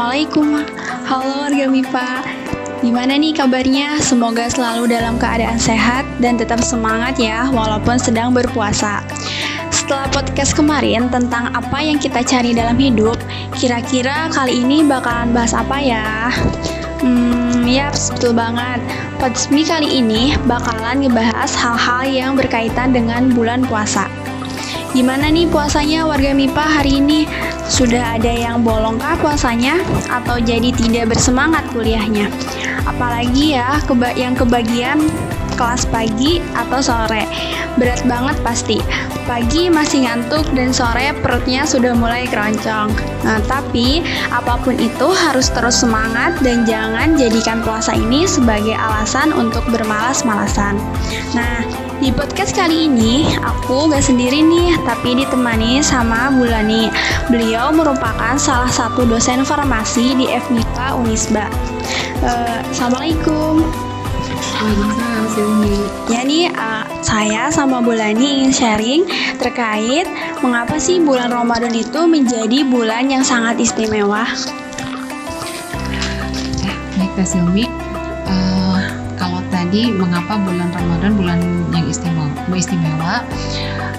Assalamualaikum. 0.00 0.64
Halo 1.12 1.44
warga 1.44 1.68
MIPA. 1.68 2.10
Gimana 2.80 3.20
nih 3.20 3.36
kabarnya? 3.36 4.00
Semoga 4.00 4.48
selalu 4.48 4.88
dalam 4.88 5.20
keadaan 5.20 5.60
sehat 5.60 6.08
dan 6.24 6.40
tetap 6.40 6.64
semangat 6.64 7.20
ya 7.20 7.44
walaupun 7.52 8.00
sedang 8.00 8.32
berpuasa. 8.32 9.04
Setelah 9.68 10.08
podcast 10.08 10.56
kemarin 10.56 11.12
tentang 11.12 11.52
apa 11.52 11.84
yang 11.84 12.00
kita 12.00 12.24
cari 12.24 12.56
dalam 12.56 12.80
hidup, 12.80 13.20
kira-kira 13.60 14.32
kali 14.32 14.64
ini 14.64 14.80
bakalan 14.88 15.36
bahas 15.36 15.52
apa 15.52 15.76
ya? 15.76 16.32
Hmm, 17.04 17.68
ya 17.68 17.92
betul 17.92 18.32
banget. 18.32 18.80
Podcast 19.20 19.52
kali 19.52 20.00
ini 20.00 20.32
bakalan 20.48 21.04
ngebahas 21.04 21.52
hal-hal 21.52 22.08
yang 22.08 22.40
berkaitan 22.40 22.96
dengan 22.96 23.28
bulan 23.36 23.60
puasa. 23.68 24.08
Gimana 24.96 25.28
nih 25.28 25.44
puasanya 25.44 26.08
warga 26.08 26.32
MIPA 26.32 26.64
hari 26.80 27.04
ini? 27.04 27.28
Sudah 27.70 28.18
ada 28.18 28.28
yang 28.34 28.66
bolongkah 28.66 29.14
puasanya? 29.22 29.78
Atau 30.10 30.42
jadi 30.42 30.74
tidak 30.74 31.14
bersemangat 31.14 31.62
kuliahnya? 31.70 32.26
Apalagi 32.82 33.54
ya 33.54 33.78
keba 33.86 34.10
yang 34.18 34.34
kebagian 34.34 34.98
kelas 35.54 35.86
pagi 35.86 36.42
atau 36.58 36.82
sore. 36.82 37.28
Berat 37.78 38.02
banget 38.08 38.34
pasti. 38.42 38.82
Pagi 39.28 39.70
masih 39.70 40.08
ngantuk 40.08 40.48
dan 40.56 40.74
sore 40.74 41.14
perutnya 41.22 41.62
sudah 41.62 41.94
mulai 41.94 42.26
keroncong. 42.26 42.90
Nah, 43.22 43.38
tapi 43.46 44.02
apa 44.34 44.58
pun 44.64 44.74
itu 44.74 45.06
harus 45.12 45.52
terus 45.54 45.78
semangat 45.78 46.34
dan 46.42 46.66
jangan 46.66 47.14
jadikan 47.14 47.62
puasa 47.62 47.94
ini 47.94 48.26
sebagai 48.26 48.74
alasan 48.74 49.30
untuk 49.36 49.62
bermalas-malasan. 49.70 50.74
Nah, 51.36 51.62
di 52.00 52.08
podcast 52.08 52.56
kali 52.56 52.88
ini, 52.88 53.28
aku 53.44 53.92
gak 53.92 54.00
sendiri 54.00 54.40
nih, 54.40 54.72
tapi 54.88 55.20
ditemani 55.20 55.84
sama 55.84 56.32
Bulani. 56.32 56.88
Beliau 57.28 57.68
merupakan 57.76 58.40
salah 58.40 58.72
satu 58.72 59.04
dosen 59.04 59.44
farmasi 59.44 60.16
di 60.16 60.24
FMIPA 60.32 60.96
Unisba. 60.96 61.46
Uh, 62.24 62.64
Assalamualaikum. 62.72 63.60
Waalaikumsalam, 64.60 65.24
Silmi. 65.36 65.76
Ya 66.08 66.20
nih, 66.24 66.48
uh, 66.56 66.88
saya 67.04 67.52
sama 67.52 67.84
Bulani 67.84 68.48
ingin 68.48 68.52
sharing 68.56 69.02
terkait 69.36 70.08
mengapa 70.40 70.80
sih 70.80 71.04
bulan 71.04 71.28
Ramadan 71.28 71.76
itu 71.76 72.08
menjadi 72.08 72.64
bulan 72.64 73.12
yang 73.12 73.20
sangat 73.20 73.60
istimewa. 73.60 74.24
Ya, 76.64 76.72
baik, 76.96 77.28
Silmi 77.28 77.68
tadi 79.54 79.94
mengapa 79.94 80.34
bulan 80.42 80.74
Ramadan 80.74 81.12
bulan 81.14 81.38
yang 81.70 81.86
istimewa 81.86 82.30
istimewa? 82.50 83.22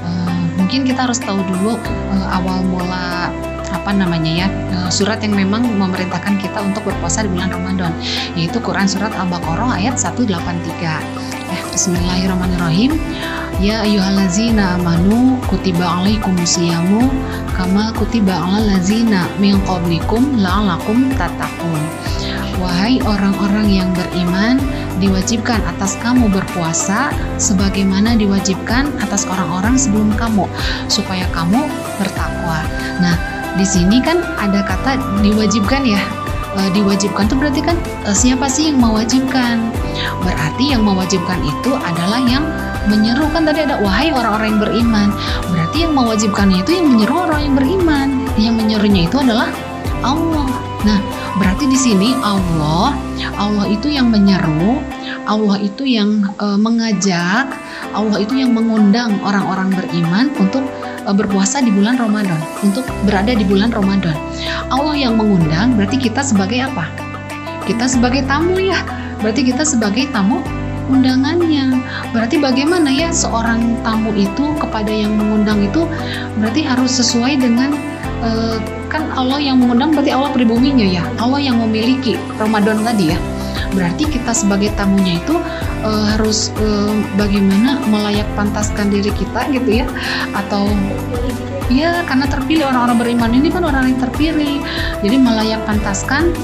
Uh, 0.03 0.41
mungkin 0.59 0.83
kita 0.83 1.07
harus 1.07 1.23
tahu 1.23 1.39
dulu 1.47 1.79
uh, 2.11 2.27
awal 2.35 2.59
mula 2.67 3.31
apa 3.71 3.95
namanya 3.95 4.45
ya 4.45 4.47
uh, 4.75 4.91
surat 4.91 5.23
yang 5.23 5.31
memang 5.31 5.63
memerintahkan 5.63 6.35
kita 6.43 6.59
untuk 6.59 6.83
berpuasa 6.83 7.23
di 7.23 7.31
bulan 7.31 7.49
Ramadan 7.55 7.95
yaitu 8.35 8.59
Quran 8.59 8.85
surat 8.85 9.15
Al-Baqarah 9.15 9.79
ayat 9.79 9.95
183 9.95 10.27
eh, 11.51 11.61
Bismillahirrahmanirrahim. 11.71 12.91
Ya 13.63 13.85
ayyuhallazina 13.85 14.75
amanu 14.81 15.37
kutiba 15.45 15.85
alaikumusyamu 16.01 17.07
kama 17.53 17.93
kutiba 17.93 18.33
alal 18.33 18.81
min 19.37 19.55
qablikum 19.63 20.41
la'alakum 20.41 21.13
tattaqun. 21.15 21.81
Wahai 22.57 22.99
orang-orang 23.05 23.67
yang 23.69 23.89
beriman 23.93 24.59
diwajibkan 25.01 25.59
atas 25.65 25.97
kamu 25.99 26.29
berpuasa 26.29 27.09
sebagaimana 27.41 28.13
diwajibkan 28.15 28.93
atas 29.01 29.25
orang-orang 29.25 29.75
sebelum 29.75 30.13
kamu 30.13 30.45
supaya 30.87 31.25
kamu 31.33 31.65
bertakwa. 31.97 32.61
Nah, 33.01 33.17
di 33.57 33.65
sini 33.65 33.99
kan 33.99 34.21
ada 34.37 34.61
kata 34.61 35.01
diwajibkan 35.25 35.83
ya. 35.83 36.01
E, 36.51 36.67
diwajibkan 36.75 37.31
itu 37.31 37.35
berarti 37.39 37.61
kan 37.63 37.75
e, 38.05 38.11
siapa 38.13 38.45
sih 38.47 38.69
yang 38.69 38.79
mewajibkan? 38.79 39.71
Berarti 40.21 40.71
yang 40.71 40.85
mewajibkan 40.85 41.39
itu 41.41 41.71
adalah 41.75 42.21
yang 42.21 42.45
menyeru 42.87 43.27
kan 43.33 43.45
tadi 43.45 43.65
ada 43.65 43.81
wahai 43.81 44.13
orang-orang 44.13 44.55
yang 44.55 44.61
beriman. 44.61 45.09
Berarti 45.49 45.77
yang 45.87 45.93
mewajibkannya 45.97 46.61
itu 46.63 46.71
yang 46.77 46.87
menyeru 46.91 47.15
orang 47.27 47.41
yang 47.49 47.55
beriman. 47.57 48.07
Yang 48.39 48.55
menyerunya 48.61 49.01
itu 49.09 49.17
adalah 49.19 49.49
Allah. 50.05 50.70
Nah, 50.81 50.97
berarti 51.37 51.69
di 51.69 51.77
sini 51.77 52.17
Allah, 52.25 52.97
Allah 53.37 53.65
itu 53.69 53.85
yang 53.85 54.09
menyeru, 54.09 54.81
Allah 55.29 55.61
itu 55.61 55.85
yang 55.85 56.25
e, 56.41 56.57
mengajak, 56.57 57.53
Allah 57.93 58.17
itu 58.17 58.33
yang 58.33 58.57
mengundang 58.57 59.21
orang-orang 59.21 59.69
beriman 59.69 60.33
untuk 60.41 60.65
e, 61.05 61.09
berpuasa 61.13 61.61
di 61.61 61.69
bulan 61.69 62.01
Ramadan, 62.01 62.41
untuk 62.65 62.81
berada 63.05 63.29
di 63.37 63.45
bulan 63.45 63.69
Ramadan. 63.69 64.17
Allah 64.73 64.97
yang 64.97 65.21
mengundang, 65.21 65.77
berarti 65.77 66.01
kita 66.01 66.25
sebagai 66.25 66.65
apa? 66.65 66.89
Kita 67.69 67.85
sebagai 67.85 68.25
tamu 68.25 68.57
ya. 68.57 68.81
Berarti 69.21 69.53
kita 69.53 69.61
sebagai 69.61 70.09
tamu 70.09 70.41
undangannya. 70.89 71.77
Berarti 72.09 72.41
bagaimana 72.41 72.89
ya 72.89 73.13
seorang 73.13 73.77
tamu 73.85 74.09
itu 74.17 74.57
kepada 74.57 74.89
yang 74.89 75.13
mengundang 75.13 75.61
itu 75.61 75.85
berarti 76.41 76.65
harus 76.65 76.89
sesuai 76.97 77.37
dengan 77.37 77.69
uh, 78.25 78.57
kan 78.91 79.07
Allah 79.15 79.39
yang 79.39 79.63
mengundang 79.63 79.95
berarti 79.95 80.11
Allah 80.11 80.29
pribuminya 80.35 80.83
ya? 80.83 81.03
Allah 81.15 81.39
yang 81.39 81.63
memiliki 81.63 82.19
Ramadan 82.35 82.83
tadi 82.83 83.15
ya? 83.15 83.17
Berarti 83.71 84.03
kita 84.03 84.35
sebagai 84.35 84.75
tamunya 84.75 85.23
itu 85.23 85.39
uh, 85.87 86.05
harus 86.11 86.51
uh, 86.59 86.91
bagaimana 87.15 87.79
melayak 87.87 88.27
pantaskan 88.35 88.91
diri 88.91 89.09
kita 89.15 89.47
gitu 89.55 89.81
ya? 89.81 89.87
Atau 90.35 90.67
ya 91.71 92.03
karena 92.03 92.27
terpilih 92.27 92.67
orang-orang 92.67 92.99
beriman 92.99 93.31
ini 93.31 93.47
kan 93.47 93.63
orang 93.63 93.95
yang 93.95 93.99
terpilih. 94.03 94.59
Jadi 94.99 95.15
melayak 95.15 95.63
pantaskan 95.63 96.35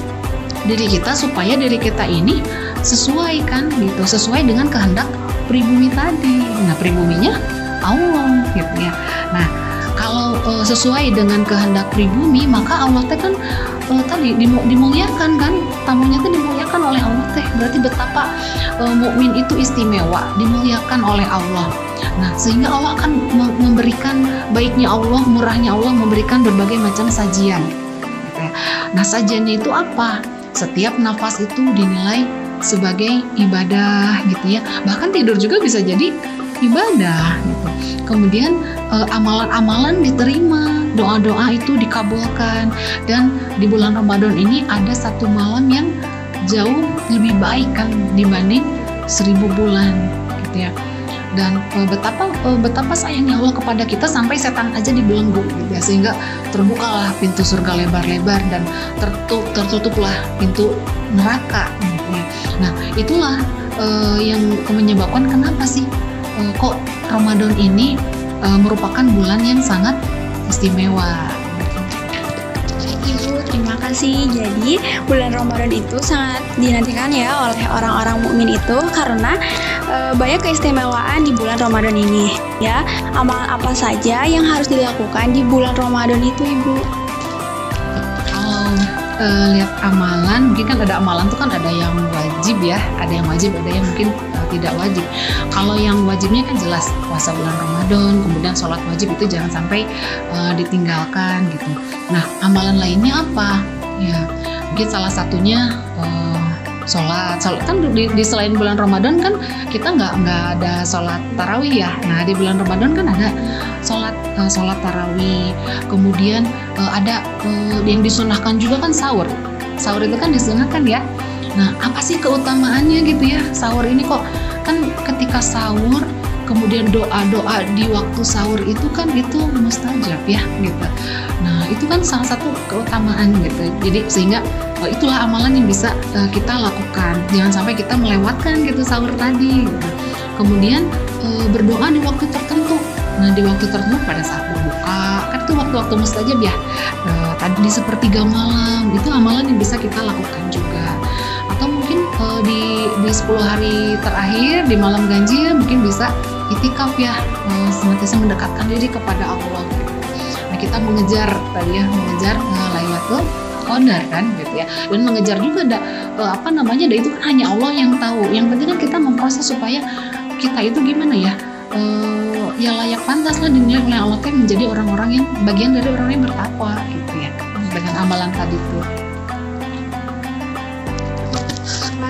diri 0.64 0.88
kita 0.88 1.12
supaya 1.12 1.52
diri 1.54 1.76
kita 1.76 2.08
ini 2.08 2.40
sesuai 2.80 3.44
kan 3.44 3.68
gitu 3.76 4.02
sesuai 4.08 4.48
dengan 4.48 4.72
kehendak 4.72 5.06
pribumi 5.52 5.92
tadi. 5.92 6.40
Nah 6.64 6.74
pribuminya 6.80 7.36
Allah 7.84 8.48
gitu 8.56 8.74
ya. 8.80 8.92
Nah 9.36 9.67
kalau 9.98 10.38
uh, 10.46 10.62
sesuai 10.62 11.10
dengan 11.10 11.42
kehendak 11.42 11.90
pribumi 11.90 12.46
maka 12.46 12.86
Allah 12.86 13.02
teh 13.10 13.18
kan 13.18 13.34
uh, 13.90 14.02
tadi 14.06 14.38
dimuliakan 14.38 15.34
kan? 15.34 15.52
Tamunya 15.82 16.22
teh 16.22 16.30
dimuliakan 16.30 16.80
oleh 16.94 17.02
Allah 17.02 17.26
teh. 17.34 17.42
Berarti 17.58 17.78
betapa 17.82 18.30
uh, 18.78 18.94
mukmin 18.94 19.34
itu 19.34 19.58
istimewa 19.58 20.30
dimuliakan 20.38 21.02
oleh 21.02 21.26
Allah. 21.26 21.66
Nah 22.22 22.30
sehingga 22.38 22.70
Allah 22.70 22.94
akan 22.94 23.10
memberikan 23.58 24.22
baiknya 24.54 24.86
Allah 24.86 25.22
murahnya 25.26 25.74
Allah 25.74 25.90
memberikan 25.90 26.46
berbagai 26.46 26.78
macam 26.78 27.10
sajian. 27.10 27.60
Nah 28.94 29.02
sajiannya 29.02 29.58
itu 29.58 29.70
apa? 29.74 30.22
Setiap 30.54 30.94
nafas 30.98 31.42
itu 31.42 31.58
dinilai 31.74 32.22
sebagai 32.62 33.22
ibadah 33.38 34.22
gitu 34.30 34.58
ya. 34.58 34.60
Bahkan 34.86 35.10
tidur 35.14 35.38
juga 35.38 35.58
bisa 35.62 35.82
jadi 35.82 36.14
ibadah 36.62 37.38
gitu. 37.44 37.68
Kemudian 38.08 38.64
eh, 38.88 39.06
amalan-amalan 39.12 40.00
diterima, 40.00 40.88
doa-doa 40.98 41.54
itu 41.54 41.78
dikabulkan 41.78 42.74
dan 43.06 43.36
di 43.62 43.70
bulan 43.70 43.94
Ramadan 43.94 44.34
ini 44.34 44.66
ada 44.66 44.90
satu 44.90 45.30
malam 45.30 45.70
yang 45.70 45.86
jauh 46.48 46.82
lebih 47.12 47.36
baik 47.38 47.68
kan 47.76 47.92
dibanding 48.16 48.64
seribu 49.06 49.46
bulan 49.54 49.94
gitu 50.48 50.66
ya. 50.66 50.72
Dan 51.36 51.60
e, 51.76 51.86
betapa 51.86 52.32
e, 52.42 52.56
betapa 52.58 52.96
sayangnya 52.96 53.38
Allah 53.38 53.54
kepada 53.54 53.84
kita 53.84 54.08
sampai 54.08 54.34
setan 54.40 54.72
aja 54.74 54.90
dibelenggu 54.90 55.44
gitu 55.44 55.70
ya 55.70 55.78
sehingga 55.78 56.12
terbukalah 56.50 57.12
pintu 57.20 57.44
surga 57.44 57.84
lebar-lebar 57.84 58.40
dan 58.48 58.64
tertutup 58.98 59.44
tertutuplah 59.52 60.16
pintu 60.40 60.72
neraka 61.14 61.68
gitu 61.84 62.10
ya. 62.16 62.24
Nah, 62.58 62.72
itulah 62.96 63.36
e, 63.76 63.86
yang 64.24 64.40
menyebabkan 64.72 65.28
kenapa 65.30 65.62
sih 65.68 65.84
uh, 65.84 66.07
kok 66.56 66.76
Ramadan 67.08 67.52
ini 67.58 67.98
uh, 68.42 68.58
merupakan 68.58 69.04
bulan 69.04 69.40
yang 69.42 69.60
sangat 69.62 69.94
istimewa. 70.48 71.28
Ibu, 73.08 73.40
terima 73.48 73.74
kasih. 73.80 74.28
Jadi, 74.28 74.80
bulan 75.08 75.32
Ramadan 75.32 75.72
itu 75.72 75.96
sangat 76.00 76.44
dinantikan 76.60 77.08
ya 77.08 77.50
oleh 77.50 77.64
orang-orang 77.72 78.20
mukmin 78.20 78.48
itu 78.56 78.78
karena 78.92 79.36
e, 79.88 80.12
banyak 80.16 80.44
keistimewaan 80.44 81.24
di 81.24 81.32
bulan 81.32 81.56
Ramadan 81.56 81.96
ini. 81.96 82.36
Ya, 82.60 82.84
amalan 83.16 83.48
apa 83.48 83.72
saja 83.72 84.28
yang 84.28 84.44
harus 84.44 84.68
dilakukan 84.68 85.32
di 85.32 85.40
bulan 85.44 85.72
Ramadan 85.76 86.20
itu, 86.20 86.42
Ibu? 86.44 86.97
E, 89.18 89.26
lihat 89.58 89.72
amalan, 89.82 90.54
mungkin 90.54 90.70
kan 90.70 90.78
ada 90.78 91.02
amalan 91.02 91.26
tuh 91.26 91.42
kan 91.42 91.50
ada 91.50 91.66
yang 91.66 91.90
wajib 92.14 92.54
ya, 92.62 92.78
ada 93.02 93.10
yang 93.10 93.26
wajib, 93.26 93.50
ada 93.50 93.66
yang 93.66 93.82
mungkin 93.82 94.14
tidak 94.54 94.72
wajib. 94.78 95.02
Kalau 95.50 95.74
yang 95.74 96.06
wajibnya 96.06 96.46
kan 96.46 96.56
jelas 96.56 96.86
puasa 97.10 97.34
bulan 97.34 97.56
Ramadan, 97.58 98.22
kemudian 98.22 98.54
sholat 98.54 98.78
wajib 98.86 99.10
itu 99.18 99.26
jangan 99.26 99.50
sampai 99.50 99.84
uh, 100.30 100.54
ditinggalkan 100.54 101.50
gitu. 101.50 101.70
Nah, 102.14 102.22
amalan 102.46 102.78
lainnya 102.78 103.26
apa? 103.26 103.58
Ya, 103.98 104.22
mungkin 104.70 104.86
salah 104.86 105.10
satunya 105.10 105.74
uh, 105.98 106.27
sholat. 106.88 107.38
Sholat 107.38 107.62
kan 107.68 107.84
di, 107.92 108.08
di 108.08 108.24
selain 108.24 108.56
bulan 108.56 108.80
Ramadan 108.80 109.20
kan 109.20 109.36
kita 109.68 109.94
nggak 109.94 110.12
nggak 110.24 110.44
ada 110.58 110.82
sholat 110.82 111.20
tarawih 111.36 111.84
ya. 111.84 111.92
Nah 112.08 112.24
di 112.24 112.32
bulan 112.32 112.58
Ramadan 112.58 112.96
kan 112.96 113.06
ada 113.06 113.28
sholat 113.84 114.16
uh, 114.40 114.48
sholat 114.48 114.80
tarawih. 114.80 115.52
Kemudian 115.86 116.48
uh, 116.80 116.90
ada 116.96 117.20
uh, 117.44 117.78
yang 117.84 118.00
disunahkan 118.00 118.56
juga 118.56 118.80
kan 118.80 118.90
sahur. 118.90 119.28
Sahur 119.78 120.02
itu 120.02 120.16
kan 120.16 120.32
disunahkan 120.32 120.82
ya. 120.88 121.04
Nah 121.54 121.76
apa 121.78 122.00
sih 122.00 122.16
keutamaannya 122.18 123.04
gitu 123.04 123.24
ya? 123.36 123.42
Sahur 123.52 123.84
ini 123.84 124.02
kok 124.02 124.24
kan 124.64 124.88
ketika 125.06 125.38
sahur 125.44 126.02
kemudian 126.48 126.88
doa-doa 126.88 127.68
di 127.76 127.84
waktu 127.92 128.24
sahur 128.24 128.56
itu 128.64 128.88
kan 128.96 129.12
itu 129.12 129.44
mustajab 129.52 130.16
ya 130.24 130.40
gitu. 130.64 130.86
Nah 131.44 131.68
itu 131.68 131.84
kan 131.84 132.00
salah 132.00 132.24
satu 132.24 132.48
keutamaan 132.72 133.36
gitu. 133.44 133.68
Jadi 133.84 134.08
sehingga 134.08 134.40
oh, 134.80 134.88
itulah 134.88 135.28
amalan 135.28 135.60
yang 135.60 135.68
bisa 135.68 135.92
uh, 136.16 136.28
kita 136.32 136.56
lakukan. 136.56 137.20
Jangan 137.36 137.52
sampai 137.52 137.76
kita 137.76 137.92
melewatkan 138.00 138.64
gitu 138.64 138.80
sahur 138.80 139.12
tadi. 139.20 139.68
Gitu. 139.68 139.88
Kemudian 140.40 140.88
uh, 141.20 141.44
berdoa 141.52 141.92
di 141.92 142.00
waktu 142.00 142.24
tertentu. 142.32 142.80
Nah 143.20 143.28
di 143.36 143.44
waktu 143.44 143.68
tertentu 143.68 144.00
pada 144.08 144.24
saat 144.24 144.48
berbuka 144.48 145.02
kan 145.28 145.38
itu 145.44 145.52
waktu-waktu 145.52 145.94
mustajab 146.00 146.38
ya. 146.40 146.54
Uh, 147.04 147.36
tadi 147.36 147.60
di 147.60 147.70
sepertiga 147.70 148.24
malam 148.24 148.88
itu 148.96 149.12
amalan 149.12 149.44
yang 149.52 149.60
bisa 149.60 149.76
kita 149.76 150.00
lakukan 150.00 150.48
juga. 150.48 150.96
Uh, 152.38 152.46
di 152.46 152.86
di 153.02 153.10
10 153.10 153.34
hari 153.42 153.98
terakhir 153.98 154.70
di 154.70 154.78
malam 154.78 155.10
ganjil 155.10 155.58
mungkin 155.58 155.82
bisa 155.82 156.06
itikaf 156.54 156.94
ya 156.94 157.18
uh, 157.50 157.70
senantiasa 157.74 158.14
mendekatkan 158.14 158.70
diri 158.70 158.86
kepada 158.86 159.34
Allah. 159.34 159.66
Nah 160.46 160.54
kita 160.54 160.78
mengejar 160.78 161.26
tadi 161.50 161.82
ya 161.82 161.84
mengejar 161.90 162.38
uh, 162.38 162.68
Lailatul 162.78 163.26
Qadar 163.66 164.02
kan 164.06 164.24
gitu 164.38 164.54
ya. 164.54 164.70
Dan 164.86 165.02
mengejar 165.02 165.42
juga 165.42 165.66
ada 165.66 165.78
uh, 166.14 166.30
apa 166.38 166.48
namanya 166.54 166.86
ada 166.86 166.96
itu 167.02 167.10
kan 167.18 167.22
hanya 167.26 167.50
Allah 167.50 167.70
yang 167.74 167.98
tahu. 167.98 168.22
Yang 168.30 168.46
penting 168.54 168.68
kan 168.70 168.78
kita 168.86 168.96
memproses 169.02 169.42
supaya 169.42 169.82
kita 170.38 170.62
itu 170.62 170.78
gimana 170.78 171.18
ya 171.18 171.34
uh, 171.74 172.54
ya 172.54 172.70
layak 172.70 173.02
pantas 173.02 173.42
lah 173.42 173.50
dinilai 173.50 173.82
oleh 173.82 173.98
Allah 173.98 174.18
menjadi 174.22 174.64
orang-orang 174.70 175.10
yang 175.18 175.26
bagian 175.42 175.74
dari 175.74 175.90
orang 175.90 176.08
yang 176.14 176.22
bertakwa 176.22 176.78
gitu 176.86 177.14
ya 177.18 177.30
dengan 177.74 177.94
amalan 178.06 178.30
tadi 178.30 178.54
tuh 178.70 178.97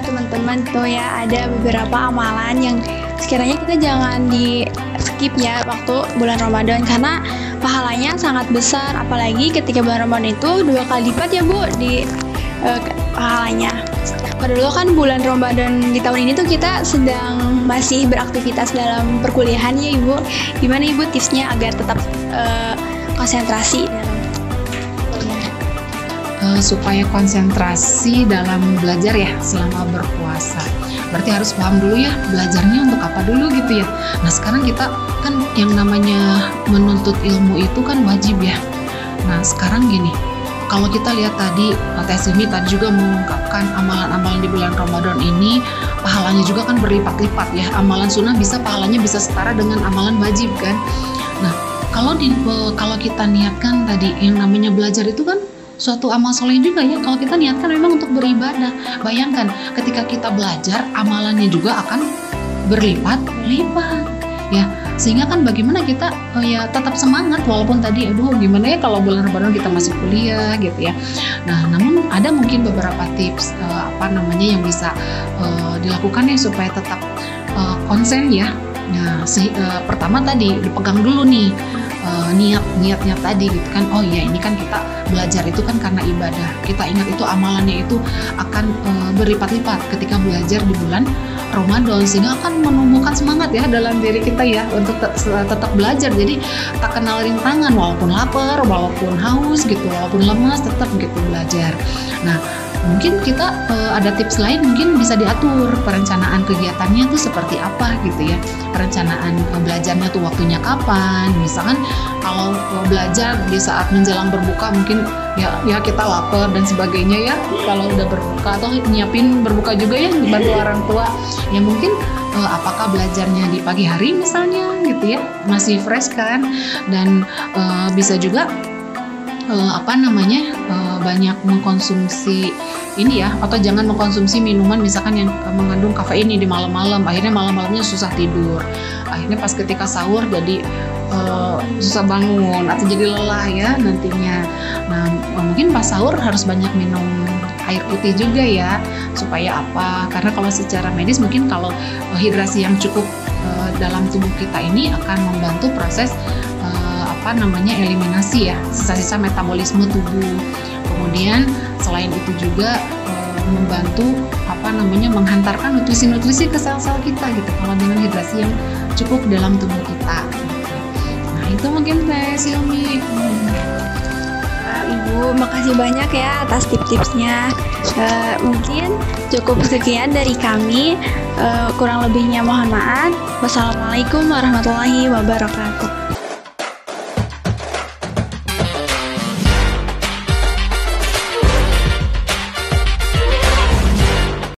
teman-teman 0.08 0.64
tuh 0.72 0.88
ya 0.88 1.28
ada 1.28 1.52
beberapa 1.60 2.08
amalan 2.08 2.56
yang 2.56 2.76
sekiranya 3.20 3.60
kita 3.68 3.74
jangan 3.76 4.32
di 4.32 4.64
skip 4.96 5.36
ya 5.36 5.60
waktu 5.68 6.08
bulan 6.16 6.40
Ramadan 6.40 6.80
karena 6.80 7.20
pahalanya 7.60 8.16
sangat 8.16 8.48
besar 8.48 8.96
apalagi 8.96 9.52
ketika 9.52 9.84
bulan 9.84 10.08
Ramadan 10.08 10.32
itu 10.32 10.64
dua 10.64 10.80
kali 10.88 11.12
lipat 11.12 11.28
ya 11.36 11.44
Bu 11.44 11.60
di 11.76 12.08
uh, 12.64 12.80
pahalanya. 13.12 13.84
Padahal 14.38 14.70
kan 14.70 14.88
bulan 14.94 15.20
Ramadan 15.20 15.92
di 15.92 15.98
tahun 15.98 16.30
ini 16.30 16.32
tuh 16.32 16.46
kita 16.46 16.86
sedang 16.86 17.66
masih 17.66 18.06
beraktivitas 18.06 18.70
dalam 18.70 19.18
perkuliahan 19.20 19.74
ya 19.76 19.98
Ibu. 19.98 20.14
Gimana 20.62 20.88
Ibu 20.88 21.10
tipsnya 21.10 21.50
agar 21.52 21.74
tetap 21.74 21.98
uh, 22.30 22.78
konsentrasi 23.18 23.90
dalam 23.90 24.17
uh, 26.42 26.60
supaya 26.60 27.04
konsentrasi 27.10 28.26
dalam 28.26 28.78
belajar 28.78 29.14
ya 29.14 29.32
selama 29.42 29.86
berpuasa. 29.90 30.62
Berarti 31.08 31.30
harus 31.32 31.50
paham 31.56 31.80
dulu 31.80 31.96
ya 31.96 32.12
belajarnya 32.28 32.78
untuk 32.90 33.00
apa 33.00 33.20
dulu 33.24 33.48
gitu 33.52 33.80
ya. 33.80 33.86
Nah 34.20 34.30
sekarang 34.30 34.62
kita 34.66 34.92
kan 35.24 35.34
yang 35.56 35.72
namanya 35.72 36.52
menuntut 36.68 37.16
ilmu 37.24 37.58
itu 37.58 37.80
kan 37.80 38.04
wajib 38.04 38.36
ya. 38.44 38.56
Nah 39.24 39.40
sekarang 39.40 39.88
gini, 39.88 40.12
kalau 40.68 40.88
kita 40.88 41.16
lihat 41.16 41.32
tadi 41.40 41.72
Tes 42.08 42.24
ini 42.24 42.48
tadi 42.48 42.72
juga 42.72 42.88
mengungkapkan 42.88 43.68
amalan-amalan 43.76 44.40
di 44.40 44.48
bulan 44.48 44.72
Ramadan 44.72 45.20
ini 45.20 45.60
pahalanya 46.00 46.40
juga 46.48 46.64
kan 46.64 46.80
berlipat-lipat 46.80 47.52
ya. 47.52 47.68
Amalan 47.76 48.08
sunnah 48.08 48.32
bisa 48.32 48.56
pahalanya 48.64 48.96
bisa 48.96 49.20
setara 49.20 49.52
dengan 49.52 49.84
amalan 49.84 50.16
wajib 50.16 50.48
kan. 50.56 50.72
Nah 51.44 51.52
kalau 51.92 52.16
di 52.16 52.32
kalau 52.80 52.96
kita 52.96 53.28
niatkan 53.28 53.84
tadi 53.84 54.16
yang 54.24 54.40
namanya 54.40 54.72
belajar 54.72 55.04
itu 55.04 55.20
kan 55.20 55.36
suatu 55.78 56.10
amal 56.10 56.34
soleh 56.34 56.58
juga 56.58 56.82
ya. 56.82 56.98
Kalau 57.00 57.16
kita 57.16 57.38
niatkan 57.38 57.70
memang 57.70 58.02
untuk 58.02 58.10
beribadah. 58.12 58.74
Bayangkan 59.00 59.48
ketika 59.78 60.04
kita 60.04 60.28
belajar 60.34 60.84
amalannya 60.92 61.48
juga 61.48 61.80
akan 61.86 62.02
berlipat-lipat 62.68 64.04
ya. 64.52 64.66
Sehingga 64.98 65.30
kan 65.30 65.46
bagaimana 65.46 65.86
kita 65.86 66.10
oh 66.34 66.42
ya 66.42 66.66
tetap 66.74 66.98
semangat 66.98 67.46
walaupun 67.46 67.78
tadi 67.78 68.10
aduh 68.10 68.34
gimana 68.34 68.74
ya 68.74 68.78
kalau 68.82 68.98
bulan 68.98 69.30
Ramadan 69.30 69.54
kita 69.54 69.70
masih 69.70 69.94
kuliah 69.94 70.58
gitu 70.58 70.90
ya. 70.90 70.92
Nah 71.46 71.70
namun 71.70 72.10
ada 72.10 72.34
mungkin 72.34 72.66
beberapa 72.66 73.06
tips 73.14 73.54
uh, 73.62 73.94
apa 73.94 74.10
namanya 74.10 74.58
yang 74.58 74.62
bisa 74.66 74.90
uh, 75.38 75.78
dilakukan 75.78 76.26
ya 76.26 76.34
supaya 76.34 76.66
tetap 76.74 76.98
uh, 77.54 77.78
konsen 77.86 78.34
ya. 78.34 78.50
Nah 78.90 79.22
si, 79.22 79.54
uh, 79.54 79.86
pertama 79.86 80.18
tadi 80.18 80.58
dipegang 80.58 80.98
dulu 80.98 81.22
nih 81.22 81.54
uh, 82.02 82.34
niat 82.34 82.64
niatnya 82.82 83.14
tadi 83.22 83.54
gitu 83.54 83.68
kan. 83.70 83.86
Oh 83.94 84.02
ya 84.02 84.26
ini 84.26 84.42
kan 84.42 84.58
kita 84.58 84.82
belajar 85.10 85.42
itu 85.44 85.60
kan 85.64 85.76
karena 85.80 86.00
ibadah. 86.04 86.48
Kita 86.64 86.84
ingat 86.84 87.06
itu 87.08 87.24
amalannya 87.24 87.84
itu 87.84 87.96
akan 88.36 88.64
uh, 88.84 89.10
berlipat-lipat 89.16 89.80
ketika 89.96 90.16
belajar 90.20 90.60
di 90.62 90.74
bulan 90.84 91.04
Ramadan 91.52 92.04
sehingga 92.04 92.36
akan 92.38 92.60
menumbuhkan 92.62 93.16
semangat 93.16 93.50
ya 93.50 93.64
dalam 93.66 93.98
diri 94.04 94.20
kita 94.20 94.44
ya 94.44 94.62
untuk 94.70 94.94
tetap 95.24 95.70
belajar. 95.74 96.12
Jadi 96.12 96.38
tak 96.78 96.94
kenal 96.94 97.24
rintangan 97.24 97.72
walaupun 97.72 98.12
lapar 98.12 98.60
walaupun 98.62 99.16
haus 99.16 99.64
gitu 99.64 99.84
walaupun 99.88 100.28
lemas 100.28 100.60
tetap 100.62 100.88
gitu 101.00 101.18
belajar. 101.32 101.72
Nah 102.22 102.38
mungkin 102.86 103.18
kita 103.26 103.46
uh, 103.68 103.90
ada 103.98 104.14
tips 104.14 104.38
lain 104.38 104.62
mungkin 104.62 104.94
bisa 104.96 105.18
diatur 105.18 105.74
perencanaan 105.82 106.46
kegiatannya 106.46 107.10
tuh 107.10 107.20
seperti 107.20 107.58
apa 107.58 107.98
gitu 108.06 108.30
ya. 108.30 108.38
Perencanaan 108.70 109.40
uh, 109.52 109.60
belajarnya 109.62 110.08
tuh 110.14 110.22
waktunya 110.22 110.60
kapan. 110.62 111.34
Misalkan 111.42 111.76
kalau 112.22 112.54
belajar 112.86 113.36
di 113.50 113.58
saat 113.58 113.90
menjelang 113.90 114.30
berbuka 114.30 114.70
mungkin 114.72 115.02
ya 115.38 115.50
ya 115.66 115.78
kita 115.82 116.00
lapar 116.00 116.50
dan 116.54 116.64
sebagainya 116.64 117.32
ya. 117.32 117.34
Kalau 117.66 117.90
udah 117.90 118.06
berbuka 118.06 118.50
atau 118.62 118.70
nyiapin 118.88 119.42
berbuka 119.42 119.74
juga 119.74 119.96
ya 119.98 120.10
dibantu 120.14 120.50
orang 120.54 120.80
tua. 120.86 121.06
Ya 121.50 121.60
mungkin 121.60 121.92
uh, 122.38 122.48
apakah 122.62 122.94
belajarnya 122.94 123.50
di 123.50 123.58
pagi 123.60 123.84
hari 123.84 124.14
misalnya 124.14 124.78
gitu 124.86 125.18
ya 125.18 125.20
masih 125.50 125.82
fresh 125.82 126.14
kan. 126.14 126.46
Dan 126.88 127.26
uh, 127.58 127.88
bisa 127.92 128.14
juga 128.16 128.48
uh, 129.48 129.72
apa 129.80 129.96
namanya 129.96 130.52
uh, 130.68 130.96
banyak 131.00 131.34
mengkonsumsi 131.42 132.52
ini 133.00 133.24
ya 133.24 133.32
atau 133.40 133.56
jangan 133.56 133.88
mengkonsumsi 133.88 134.38
minuman 134.38 134.78
misalkan 134.78 135.16
yang 135.16 135.30
uh, 135.48 135.54
mengandung 135.54 135.96
kafein 135.96 136.28
di 136.28 136.44
malam-malam 136.44 137.02
akhirnya 137.08 137.32
malam-malamnya 137.32 137.82
susah 137.82 138.12
tidur. 138.14 138.60
Akhirnya 139.08 139.40
pas 139.40 139.52
ketika 139.56 139.88
sahur 139.88 140.22
jadi 140.28 140.60
uh, 141.10 141.58
susah 141.80 142.04
bangun 142.04 142.68
atau 142.68 142.84
jadi 142.86 143.04
lelah 143.08 143.46
ya 143.48 143.70
nantinya. 143.80 144.44
Nah 144.92 145.08
mungkin 145.40 145.72
pas 145.72 145.88
sahur 145.88 146.12
harus 146.14 146.44
banyak 146.44 146.70
minum 146.76 147.04
air 147.68 147.84
putih 147.92 148.16
juga 148.16 148.40
ya 148.40 148.80
supaya 149.12 149.64
apa? 149.64 150.08
Karena 150.12 150.32
kalau 150.32 150.48
secara 150.52 150.88
medis 150.92 151.20
mungkin 151.20 151.48
kalau 151.48 151.72
hidrasi 152.16 152.64
yang 152.64 152.76
cukup 152.80 153.04
uh, 153.44 153.68
dalam 153.76 154.08
tubuh 154.08 154.30
kita 154.40 154.60
ini 154.60 154.88
akan 154.92 155.18
membantu 155.28 155.68
proses 155.76 156.12
apa 157.18 157.34
namanya 157.34 157.74
eliminasi 157.74 158.54
ya 158.54 158.58
sisa-sisa 158.70 159.18
metabolisme 159.18 159.84
tubuh. 159.90 160.32
Kemudian 160.86 161.50
selain 161.82 162.08
itu 162.14 162.48
juga 162.48 162.78
e, 163.06 163.14
membantu 163.50 164.16
apa 164.46 164.70
namanya 164.72 165.10
menghantarkan 165.12 165.82
nutrisi-nutrisi 165.82 166.48
ke 166.48 166.58
sel-sel 166.58 166.96
kita 167.02 167.26
gitu 167.34 167.50
kalau 167.60 167.74
dengan 167.76 167.98
hidrasi 168.06 168.46
yang 168.46 168.52
cukup 168.94 169.20
dalam 169.28 169.58
tubuh 169.58 169.82
kita. 169.86 170.18
Nah 171.36 171.46
itu 171.50 171.66
mungkin 171.68 172.06
teh 172.06 172.38
Silmi. 172.38 173.02
Ibu, 174.88 175.36
makasih 175.36 175.76
banyak 175.76 176.08
ya 176.16 176.48
atas 176.48 176.64
tips-tipsnya. 176.72 177.52
Uh, 177.98 178.36
mungkin 178.40 178.96
cukup 179.28 179.60
sekian 179.66 180.16
dari 180.16 180.32
kami. 180.32 180.96
Uh, 181.36 181.68
kurang 181.76 182.08
lebihnya 182.08 182.40
mohon 182.40 182.72
maaf. 182.72 183.12
Wassalamualaikum 183.44 184.32
warahmatullahi 184.32 185.12
wabarakatuh. 185.12 186.17